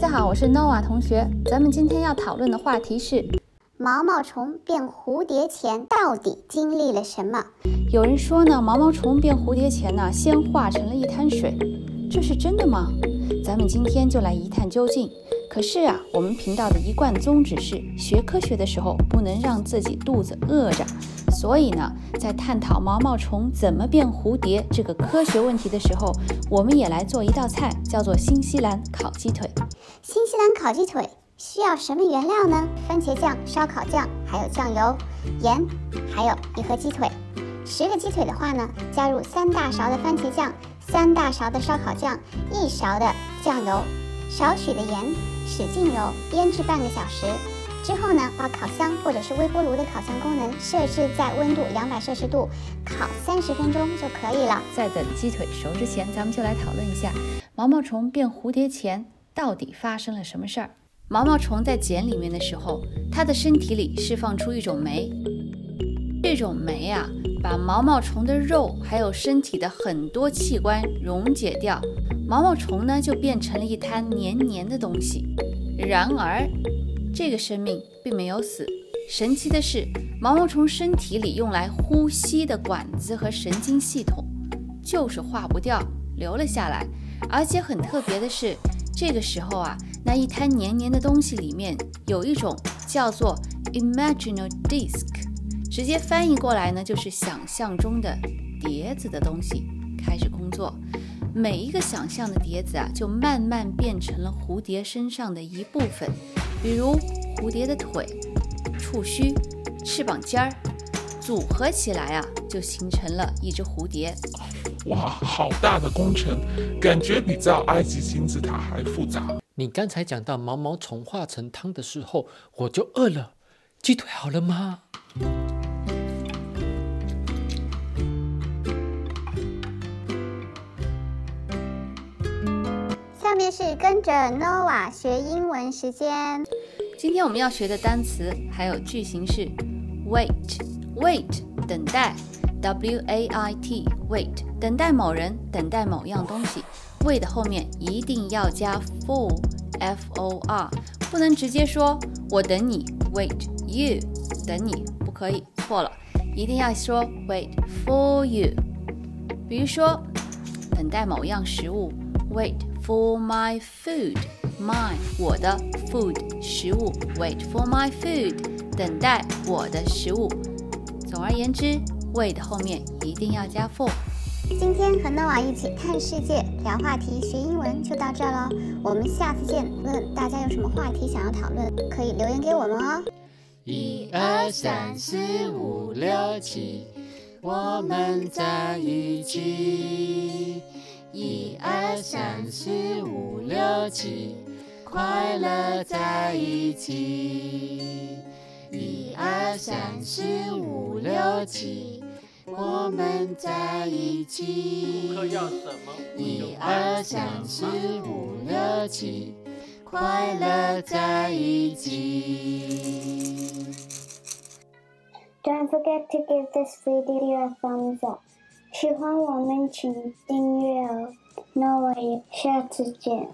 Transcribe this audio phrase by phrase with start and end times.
[0.00, 1.28] 大家好，我是 Nova 同学。
[1.46, 3.28] 咱们今天要讨论的话题是
[3.76, 7.44] 毛毛虫变蝴蝶前到底经历了什么？
[7.90, 11.58] 有人说呢，毛毛虫变蝴蝶前呢，先化成了一滩水，
[12.08, 12.92] 这是真的吗？
[13.44, 15.10] 咱们今天就来一探究竟。
[15.48, 20.84] 可是啊，我们频道的一贯宗旨是学科学的时候不能让自己肚子饿着，
[21.32, 21.90] 所以呢，
[22.20, 26.12] 在探讨毛毛虫怎么变蝴蝶这个科学问题的时候，
[26.50, 29.50] 我们也来做一道菜，叫做新西兰烤鸡腿。
[30.02, 31.08] 新西兰烤鸡腿
[31.38, 32.68] 需要什么原料呢？
[32.86, 34.96] 番茄酱、烧烤酱，还有酱油、
[35.40, 35.66] 盐，
[36.14, 37.10] 还有一盒鸡腿。
[37.64, 42.18] 十个鸡腿的话呢，加入三大勺的番茄酱，三大勺的烧烤酱，
[42.52, 43.06] 一勺的
[43.42, 43.82] 酱油，
[44.28, 45.14] 少许的盐。
[45.50, 47.24] 使劲揉，腌制半个小时
[47.82, 52.46] 之后呢，把烤箱或者是微波炉的烤箱功能设置在温度两百摄氏度，
[52.84, 54.62] 烤三十分钟就可以了。
[54.76, 57.10] 在等鸡腿熟之前，咱们就来讨论一下
[57.54, 60.70] 毛毛虫变蝴蝶前到底发生了什么事儿。
[61.08, 65.10] 毛毛虫在茧里面的时候，它的身体里释放出一种酶，
[66.22, 67.08] 这种酶啊，
[67.42, 71.80] 把毛毛虫的肉还有身体的很多器官溶解掉。
[72.28, 75.24] 毛毛虫呢，就变成了一滩黏黏的东西。
[75.78, 76.46] 然而，
[77.14, 78.66] 这个生命并没有死。
[79.08, 79.88] 神奇的是，
[80.20, 84.22] 毛毛虫身体里用来呼吸的管子和神经系统，
[84.82, 85.82] 就是化不掉，
[86.18, 86.86] 留了下来。
[87.30, 88.54] 而且很特别的是，
[88.94, 91.74] 这个时候啊，那一滩黏黏的东西里面
[92.08, 92.54] 有一种
[92.86, 93.34] 叫做
[93.72, 95.06] imaginal disc，
[95.70, 98.14] 直接翻译过来呢，就是想象中的
[98.60, 100.78] 碟子的东西，开始工作。
[101.34, 106.10] 每一个想象的碟子啊，就慢慢变成了蝴蝶身上的一部分，
[106.62, 106.98] 比如
[107.36, 108.06] 蝴蝶的腿、
[108.78, 109.32] 触须、
[109.84, 110.52] 翅膀尖儿，
[111.20, 114.14] 组合起来啊，就形成了一只蝴蝶。
[114.86, 116.40] 哇，好大的工程，
[116.80, 119.38] 感觉比造埃及金字塔还复杂。
[119.54, 123.34] 你刚才讲到毛毛虫化成汤的时候，我就饿了。
[123.80, 124.80] 鸡腿好了吗？
[133.50, 136.44] 是跟着 Nova 学英文时间。
[136.98, 139.48] 今天我们要学的单词还有句型是
[140.06, 142.14] wait，wait 等待
[142.60, 146.62] ，w a i t wait 等待某人，等待某样东西。
[147.00, 150.70] wait 后面一定要加 for，f o r，
[151.10, 151.98] 不能直接说
[152.30, 152.84] 我等你
[153.14, 153.98] ，wait you
[154.46, 155.90] 等你，不可以，错了，
[156.36, 157.48] 一定要说 wait
[157.86, 158.50] for you。
[159.48, 160.02] 比如说
[160.72, 161.90] 等待某样食物
[162.30, 162.67] ，wait。
[162.88, 164.16] For my food,
[164.58, 165.58] my 我的
[165.90, 168.34] food 食物，wait for my food
[168.78, 170.26] 等待我的食物。
[171.06, 171.78] 总而言之
[172.14, 173.90] ，wait 后面一定要加 for。
[174.58, 178.48] 今天和 Nova 一起看世界、聊话题、学英文就到这喽，
[178.82, 179.70] 我们下次见。
[179.84, 183.04] 问大家有什么话题想要讨论，可以留言给我们哦。
[183.64, 185.18] 一二三四
[185.50, 186.86] 五六七，
[187.42, 190.37] 我们在一起。
[193.88, 194.36] 五六七，
[194.84, 198.18] 快乐在一起。
[198.70, 201.10] 一二三四五六
[201.46, 202.04] 七，
[202.44, 205.14] 我们在一起。
[206.18, 207.64] 一二三四
[208.02, 209.34] 五六七，
[209.84, 213.64] 快乐在一起。
[215.42, 218.20] Don't forget to give this video a thumbs up.
[218.74, 221.10] 喜欢我们，请订阅哦。
[221.54, 223.26] 那我也下次见。